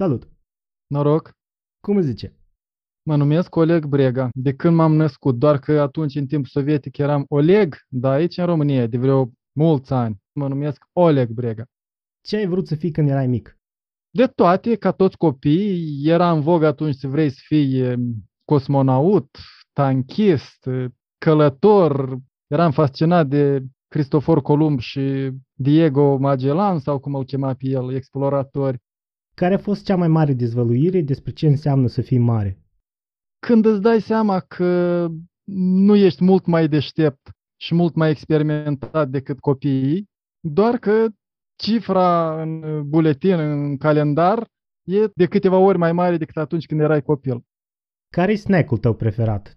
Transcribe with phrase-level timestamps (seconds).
[0.00, 0.28] Salut!
[0.86, 1.30] Noroc!
[1.80, 2.36] Cum îți zice?
[3.02, 7.24] Mă numesc Oleg Brega, de când m-am născut, doar că atunci în timp sovietic eram
[7.28, 11.64] Oleg, dar aici în România, de vreo mulți ani, mă numesc Oleg Brega.
[12.20, 13.58] Ce ai vrut să fii când erai mic?
[14.10, 17.98] De toate, ca toți copiii, era în vogă atunci să vrei să fii eh,
[18.44, 19.38] cosmonaut,
[19.72, 20.84] tanchist, eh,
[21.18, 22.18] călător.
[22.46, 28.78] Eram fascinat de Cristofor Columb și Diego Magellan, sau cum îl chema pe el, exploratori.
[29.40, 32.62] Care a fost cea mai mare dezvăluire despre ce înseamnă să fii mare?
[33.46, 35.06] Când îți dai seama că
[35.84, 37.30] nu ești mult mai deștept
[37.60, 40.04] și mult mai experimentat decât copiii,
[40.40, 41.08] doar că
[41.56, 44.48] cifra în buletin, în calendar,
[44.88, 47.42] e de câteva ori mai mare decât atunci când erai copil.
[48.14, 49.54] Care e snack-ul tău preferat?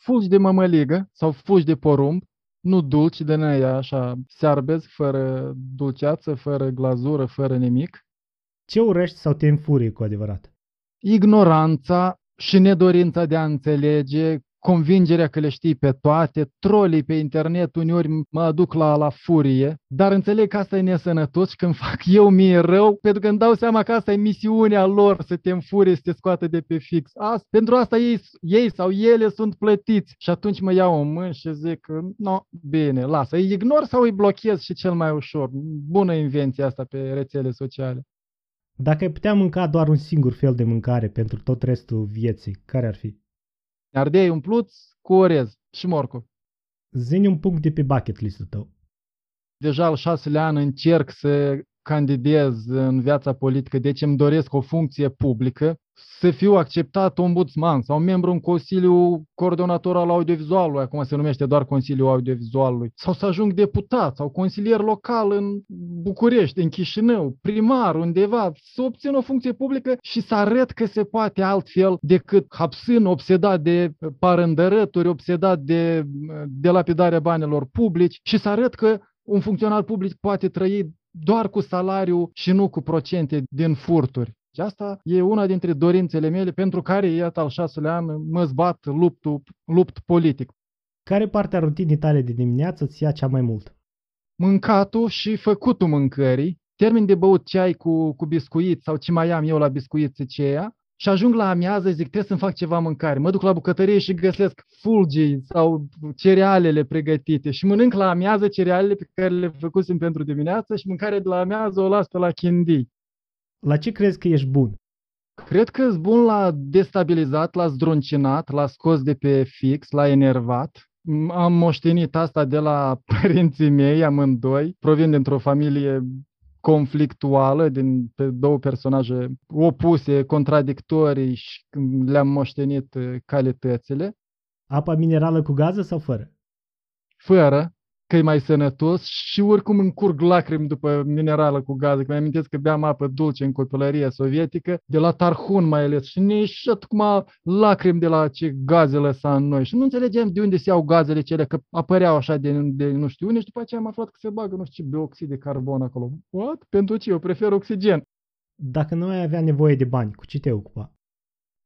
[0.00, 2.22] Fulgi de mămăligă sau fulgi de porumb,
[2.60, 8.06] nu dulci de neia așa searbezi, fără dulceață, fără glazură, fără nimic.
[8.64, 10.52] Ce urăști sau te înfurie cu adevărat?
[10.98, 17.76] Ignoranța și nedorința de a înțelege, convingerea că le știi pe toate, trolii pe internet
[17.76, 22.00] uneori mă aduc la, la furie, dar înțeleg că asta e nesănătos și când fac
[22.06, 25.50] eu mie rău, pentru că îmi dau seama că asta e misiunea lor, să te
[25.50, 27.10] înfurie, să te scoată de pe fix.
[27.14, 31.34] Asta, pentru asta ei, ei sau ele sunt plătiți și atunci mă iau în mâini
[31.34, 31.86] și zic,
[32.18, 35.48] no, bine, lasă, îi ignor sau îi blochez și cel mai ușor.
[35.88, 38.06] Bună invenție asta pe rețele sociale.
[38.82, 42.86] Dacă ai putea mânca doar un singur fel de mâncare pentru tot restul vieții, care
[42.86, 43.20] ar fi?
[43.94, 46.24] Ardei umpluți cu orez și morcov.
[46.90, 48.70] Zine un punct de pe bucket list-ul tău.
[49.56, 55.08] Deja al șaselea an încerc să candidez în viața politică, deci îmi doresc o funcție
[55.08, 61.46] publică, să fiu acceptat ombudsman sau membru în Consiliul Coordonator al Audiovizualului, acum se numește
[61.46, 65.60] doar Consiliul Audiovizualului, sau să ajung deputat sau consilier local în
[66.02, 71.04] București, în Chișinău, primar undeva, să obțin o funcție publică și să arăt că se
[71.04, 76.02] poate altfel decât hapsând, obsedat de parândărături, obsedat de,
[76.48, 81.60] de lapidarea banilor publici și să arăt că un funcționar public poate trăi doar cu
[81.60, 84.32] salariu și nu cu procente din furturi.
[84.54, 88.84] Și asta e una dintre dorințele mele pentru care, iată, al șaselea an mă zbat
[88.84, 90.52] luptul, lupt politic.
[91.02, 93.76] Care parte a rutinii tale de dimineață îți ia cea mai mult?
[94.34, 99.44] Mâncatul și făcutul mâncării, termin de băut ceai cu, cu biscuit sau ce mai am
[99.44, 103.18] eu la biscuit ceea, și ajung la amiază, zic, trebuie să-mi fac ceva mâncare.
[103.18, 108.94] Mă duc la bucătărie și găsesc fulgii sau cerealele pregătite și mănânc la amiază cerealele
[108.94, 112.30] pe care le făcusem pentru dimineață și mâncare de la amiază o las pe la
[112.30, 112.90] chindii.
[113.66, 114.74] La ce crezi că ești bun?
[115.44, 120.90] Cred că sunt bun la destabilizat, la zdruncinat, la scos de pe fix, la enervat.
[121.28, 124.76] Am moștenit asta de la părinții mei, amândoi.
[124.78, 126.02] Provin dintr-o familie
[126.60, 131.64] conflictuală din pe două personaje opuse, contradictorii și
[132.04, 134.16] le-am moștenit uh, calitățile.
[134.66, 136.32] Apa minerală cu gază sau fără?
[137.16, 137.74] Fără,
[138.12, 142.02] că e mai sănătos și oricum încurg lacrimi după minerală cu gază.
[142.02, 146.04] Că mi amintesc că beam apă dulce în copilăria sovietică, de la Tarhun mai ales,
[146.04, 147.02] și ne ieșit cum
[147.42, 149.64] lacrimi de la ce gaze lăsa în noi.
[149.64, 153.08] Și nu înțelegeam de unde se iau gazele cele, că apăreau așa de, de nu
[153.08, 155.38] știu unde și după aceea am aflat că se bagă nu știu ce bioxid de
[155.38, 156.10] carbon acolo.
[156.30, 156.64] What?
[156.68, 157.10] Pentru ce?
[157.10, 158.02] Eu prefer oxigen.
[158.54, 160.92] Dacă nu ai avea nevoie de bani, cu ce te ocupa?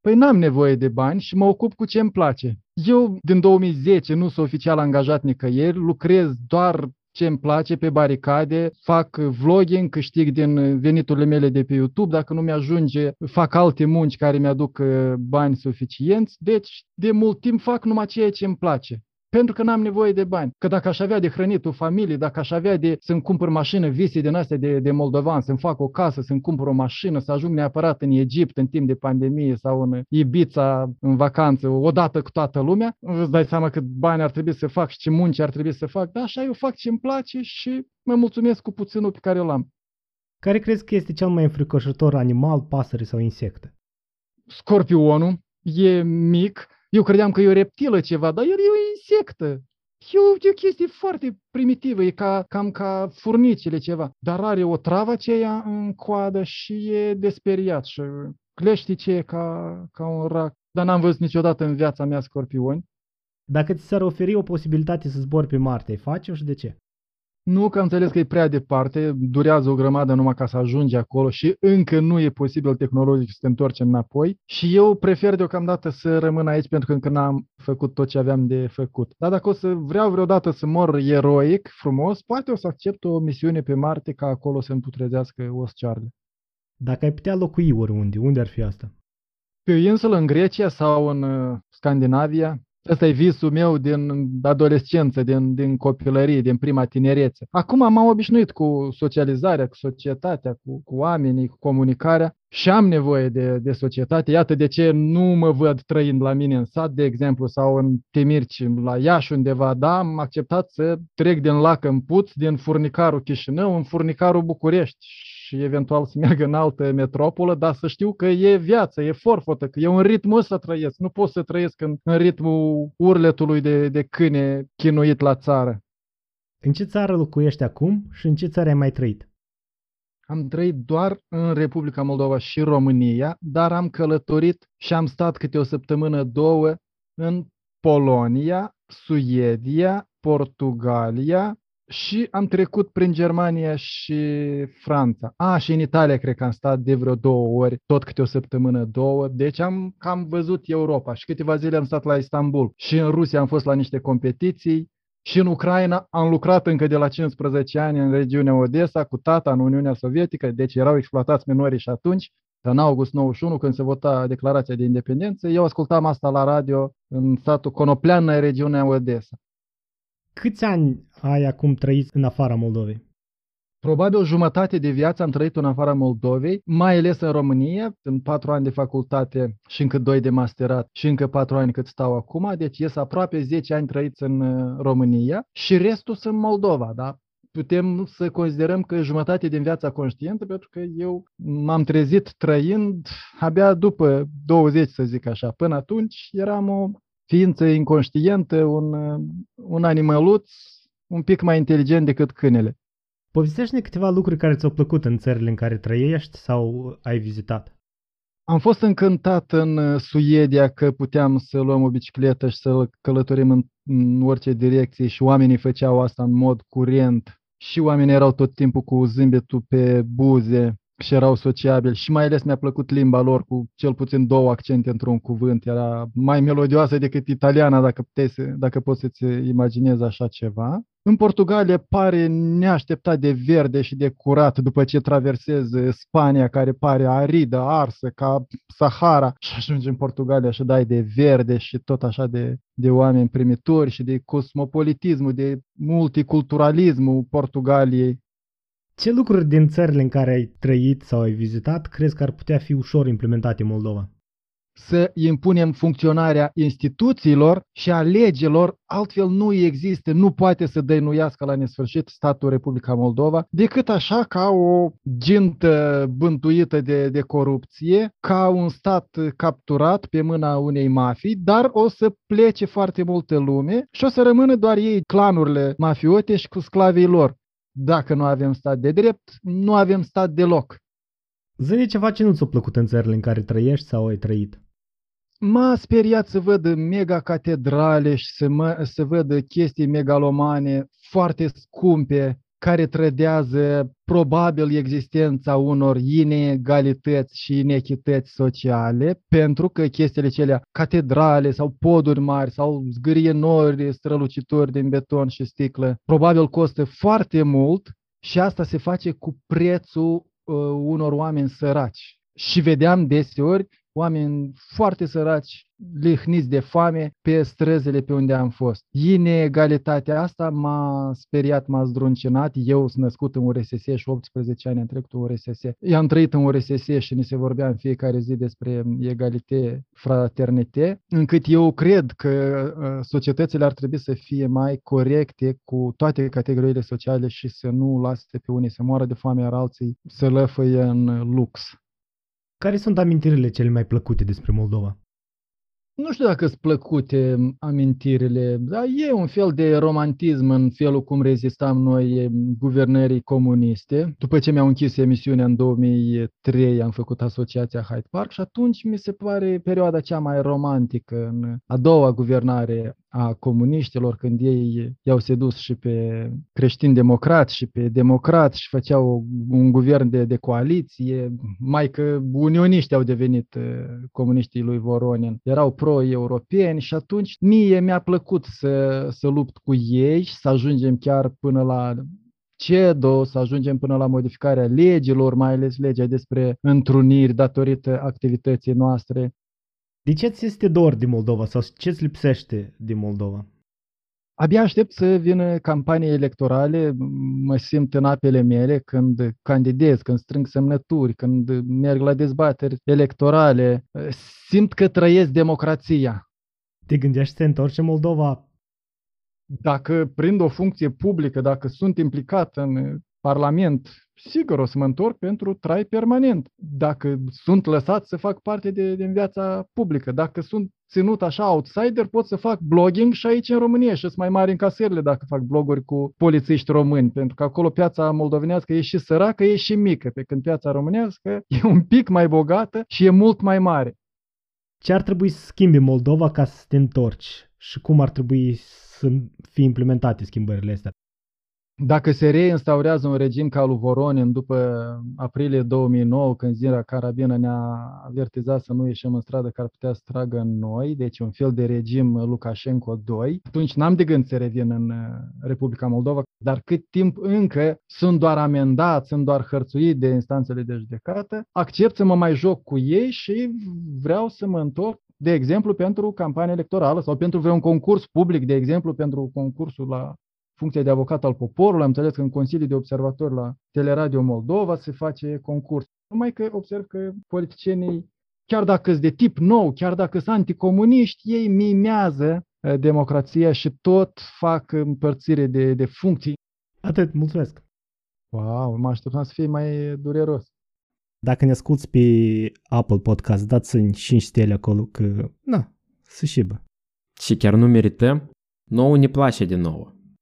[0.06, 2.58] Păi n-am nevoie de bani și mă ocup cu ce îmi place.
[2.72, 8.70] Eu din 2010 nu sunt oficial angajat nicăieri, lucrez doar ce îmi place pe baricade,
[8.82, 14.16] fac vlogging, câștig din veniturile mele de pe YouTube, dacă nu mi-ajunge, fac alte munci
[14.16, 19.04] care mi-aduc uh, bani suficienți, deci de mult timp fac numai ceea ce îmi place
[19.36, 20.52] pentru că n-am nevoie de bani.
[20.58, 23.88] Că dacă aș avea de hrănit o familie, dacă aș avea de să-mi cumpăr mașină,
[23.88, 27.32] vise din astea de, de moldovan, să-mi fac o casă, să-mi cumpăr o mașină, să
[27.32, 32.30] ajung neapărat în Egipt în timp de pandemie sau în Ibița în vacanță, odată cu
[32.30, 35.50] toată lumea, îți dai seama cât bani ar trebui să fac și ce munci ar
[35.50, 39.10] trebui să fac, dar așa eu fac ce îmi place și mă mulțumesc cu puținul
[39.10, 39.68] pe care l-am.
[40.38, 43.74] Care crezi că este cel mai înfricoșător animal, pasăre sau insectă?
[44.46, 49.62] Scorpionul e mic, eu credeam că e o reptilă ceva, dar el e o insectă.
[50.12, 54.10] E o, e o chestie foarte primitivă, e ca, cam ca furnicile ceva.
[54.18, 58.02] Dar are o travă aceea în coadă și e desperiat și
[58.54, 60.52] clește ce e ca, ca un rac.
[60.70, 62.84] Dar n-am văzut niciodată în viața mea scorpioni.
[63.44, 66.76] Dacă ți s-ar oferi o posibilitate să zbori pe Marte, ai face-o și de ce?
[67.46, 71.30] Nu că înțeles că e prea departe, durează o grămadă numai ca să ajungi acolo
[71.30, 76.18] și încă nu e posibil tehnologic să te întorcem înapoi și eu prefer deocamdată să
[76.18, 79.12] rămân aici pentru că încă n-am făcut tot ce aveam de făcut.
[79.18, 83.18] Dar dacă o să vreau vreodată să mor eroic, frumos, poate o să accept o
[83.18, 86.08] misiune pe Marte ca acolo să-mi putrezească o scearle.
[86.76, 88.92] Dacă ai putea locui oriunde, unde ar fi asta?
[89.62, 95.22] Pe o insulă în Grecia sau în uh, Scandinavia, Ăsta e visul meu din adolescență,
[95.22, 97.46] din, din copilărie, din prima tinerețe.
[97.50, 103.28] Acum m-am obișnuit cu socializarea, cu societatea, cu, cu oamenii, cu comunicarea și am nevoie
[103.28, 104.30] de, de societate.
[104.30, 107.96] Iată de ce nu mă văd trăind la mine în sat, de exemplu, sau în
[108.10, 113.22] Temirci, la Iași undeva, da, am acceptat să trec din lac în puț, din furnicarul
[113.22, 115.06] Chișinău în furnicarul București
[115.46, 119.68] și eventual să meargă în altă metropolă, dar să știu că e viață, e forfotă,
[119.68, 120.98] că e un ritm să trăiesc.
[120.98, 125.80] Nu pot să trăiesc în, în ritmul urletului de, de câine chinuit la țară.
[126.64, 129.28] În ce țară locuiești acum și în ce țară ai mai trăit?
[130.28, 135.58] Am trăit doar în Republica Moldova și România, dar am călătorit și am stat câte
[135.58, 136.74] o săptămână, două
[137.14, 137.46] în
[137.80, 144.24] Polonia, Suedia, Portugalia, și am trecut prin Germania și
[144.66, 145.32] Franța.
[145.36, 148.24] A, și în Italia cred că am stat de vreo două ori, tot câte o
[148.24, 149.28] săptămână, două.
[149.28, 152.72] Deci am cam văzut Europa și câteva zile am stat la Istanbul.
[152.76, 154.90] Și în Rusia am fost la niște competiții.
[155.22, 159.52] Și în Ucraina am lucrat încă de la 15 ani în regiunea Odessa cu tata
[159.52, 162.30] în Uniunea Sovietică, deci erau exploatați minorii și atunci,
[162.60, 167.36] în august 91, când se vota declarația de independență, eu ascultam asta la radio în
[167.36, 169.36] satul Conopleană, în regiunea Odessa.
[170.40, 173.04] Câți ani ai acum trăit în afara Moldovei?
[173.78, 178.52] Probabil jumătate de viață am trăit în afara Moldovei, mai ales în România, în patru
[178.52, 182.54] ani de facultate și încă doi de masterat și încă patru ani cât stau acum,
[182.56, 187.16] deci ies aproape 10 ani trăiți în uh, România și restul sunt Moldova, da?
[187.50, 193.08] putem să considerăm că jumătate din viața conștientă, pentru că eu m-am trezit trăind
[193.40, 195.50] abia după 20, să zic așa.
[195.50, 196.90] Până atunci eram o
[197.26, 198.92] ființă inconștientă, un,
[199.54, 200.50] un animăluț
[201.06, 202.78] un pic mai inteligent decât câinele.
[203.30, 207.76] Povestește-ne câteva lucruri care ți-au plăcut în țările în care trăiești sau ai vizitat.
[208.44, 213.50] Am fost încântat în uh, Suedia că puteam să luăm o bicicletă și să călătorim
[213.50, 218.54] în, în orice direcție și oamenii făceau asta în mod curent și oamenii erau tot
[218.54, 223.44] timpul cu zâmbetul pe buze și erau sociabili și mai ales mi-a plăcut limba lor
[223.44, 225.66] cu cel puțin două accente într-un cuvânt.
[225.66, 230.80] Era mai melodioasă decât italiana, dacă, puteți, dacă poți să-ți imaginezi așa ceva.
[231.02, 237.06] În Portugalia pare neașteptat de verde și de curat după ce traversezi Spania, care pare
[237.06, 238.46] aridă, arsă, ca
[238.76, 243.28] Sahara, și ajungi în Portugalia și dai de verde și tot așa de, de oameni
[243.28, 248.24] primitori și de cosmopolitismul, de multiculturalismul Portugaliei.
[249.00, 252.58] Ce lucruri din țările în care ai trăit sau ai vizitat crezi că ar putea
[252.58, 254.10] fi ușor implementate în Moldova?
[254.78, 261.54] Să impunem funcționarea instituțiilor și a legilor, altfel nu există, nu poate să dăinuiască la
[261.54, 268.68] nesfârșit statul Republica Moldova, decât așa ca o gintă bântuită de, de corupție, ca un
[268.68, 274.08] stat capturat pe mâna unei mafii, dar o să plece foarte multă lume și o
[274.08, 277.36] să rămână doar ei, clanurile mafiote și cu sclavii lor.
[277.78, 280.76] Dacă nu avem stat de drept, nu avem stat deloc.
[281.56, 284.60] Zăne ceva ce nu ți-a plăcut în țările în care trăiești sau ai trăit.
[285.40, 292.40] M-a speriat să văd mega catedrale și să, mă, să văd chestii megalomane foarte scumpe,
[292.58, 301.76] care trădează probabil existența unor inegalități și inechități sociale, pentru că chestiile celea, catedrale sau
[301.78, 307.90] poduri mari sau zgârienori strălucitori din beton și sticlă, probabil costă foarte mult
[308.22, 312.18] și asta se face cu prețul uh, unor oameni săraci.
[312.38, 315.66] Și vedeam deseori oameni foarte săraci,
[316.00, 318.84] lihniți de foame pe străzile pe unde am fost.
[318.90, 322.52] Inegalitatea asta m-a speriat, m-a zdruncinat.
[322.54, 325.60] Eu sunt născut în URSS și 18 ani am trecut în URSS.
[325.78, 331.02] Eu am trăit în URSS și ni se vorbea în fiecare zi despre egalitate, fraternite,
[331.08, 332.28] încât eu cred că
[332.78, 338.00] uh, societățile ar trebui să fie mai corecte cu toate categoriile sociale și să nu
[338.00, 341.60] lase pe unii să moară de foame, iar alții să lăfăie în lux.
[342.58, 344.98] Care sunt amintirile cele mai plăcute despre Moldova?
[345.94, 351.22] Nu știu dacă sunt plăcute amintirile, dar e un fel de romantism în felul cum
[351.22, 354.14] rezistam noi guvernării comuniste.
[354.18, 358.98] După ce mi-au închis emisiunea în 2003, am făcut asociația Hyde Park și atunci mi
[358.98, 365.18] se pare perioada cea mai romantică în a doua guvernare a comuniștilor când ei i-au
[365.18, 371.34] sedus și pe creștini democrați și pe democrați și făceau un guvern de, de coaliție,
[371.58, 373.62] mai că unioniști au devenit uh,
[374.12, 380.22] comuniștii lui Voronin, erau pro-europeni și atunci mie mi-a plăcut să, să lupt cu ei
[380.22, 381.94] și să ajungem chiar până la
[382.56, 389.34] CEDO, să ajungem până la modificarea legilor, mai ales legea despre întruniri datorită activității noastre.
[390.06, 393.46] De ce ți este dor de Moldova sau ce îți lipsește din Moldova?
[394.34, 396.92] Abia aștept să vină campanii electorale,
[397.42, 403.84] mă simt în apele mele când candidez, când strâng semnături, când merg la dezbateri electorale,
[404.48, 406.28] simt că trăiesc democrația.
[406.86, 408.48] Te gândești să te întorci în Moldova?
[409.44, 415.16] Dacă prind o funcție publică, dacă sunt implicat în Parlament, sigur o să mă întorc
[415.18, 416.48] pentru trai permanent.
[416.54, 422.06] Dacă sunt lăsat să fac parte de, din viața publică, dacă sunt ținut așa outsider,
[422.06, 425.40] pot să fac blogging și aici în România și sunt mai mari încasările dacă fac
[425.40, 430.10] bloguri cu polițiști români, pentru că acolo piața moldovenească e și săracă, e și mică,
[430.14, 433.94] pe când piața românească e un pic mai bogată și e mult mai mare.
[434.78, 438.54] Ce ar trebui să schimbi Moldova ca să te întorci și cum ar trebui
[438.98, 439.08] să
[439.50, 440.90] fie implementate schimbările astea?
[441.84, 447.76] Dacă se reinstaurează un regim ca lui Voronin după aprilie 2009, când Zira Carabina ne-a
[448.06, 451.30] avertizat să nu ieșim în stradă, că ar putea să tragă în noi, deci un
[451.30, 454.96] fel de regim Lukashenko 2, atunci n-am de gând să revin în uh,
[455.40, 460.74] Republica Moldova, dar cât timp încă sunt doar amendat, sunt doar hărțuit de instanțele de
[460.74, 463.50] judecată, accept să mă mai joc cu ei și
[464.02, 468.54] vreau să mă întorc de exemplu, pentru campanie electorală sau pentru vreun concurs public, de
[468.54, 470.14] exemplu, pentru concursul la
[470.56, 474.76] funcția de avocat al poporului, am înțeles că în Consiliul de Observator la Teleradio Moldova
[474.76, 475.86] se face concurs.
[476.08, 478.10] Numai că observ că politicienii,
[478.46, 483.70] chiar dacă sunt de tip nou, chiar dacă sunt anticomuniști, ei mimează eh, democrația și
[483.80, 486.34] tot fac împărțire de, de funcții.
[486.80, 487.64] Atât, mulțumesc!
[488.36, 490.44] Wow, mă așteptam să fie mai dureros.
[491.18, 492.00] Dacă ne asculti pe
[492.68, 495.72] Apple Podcast, dați-mi 5 stele acolo, că, na,
[496.02, 496.62] să șibă.
[497.20, 498.30] Și chiar nu merităm?
[498.70, 499.95] Nouă ne place de nouă.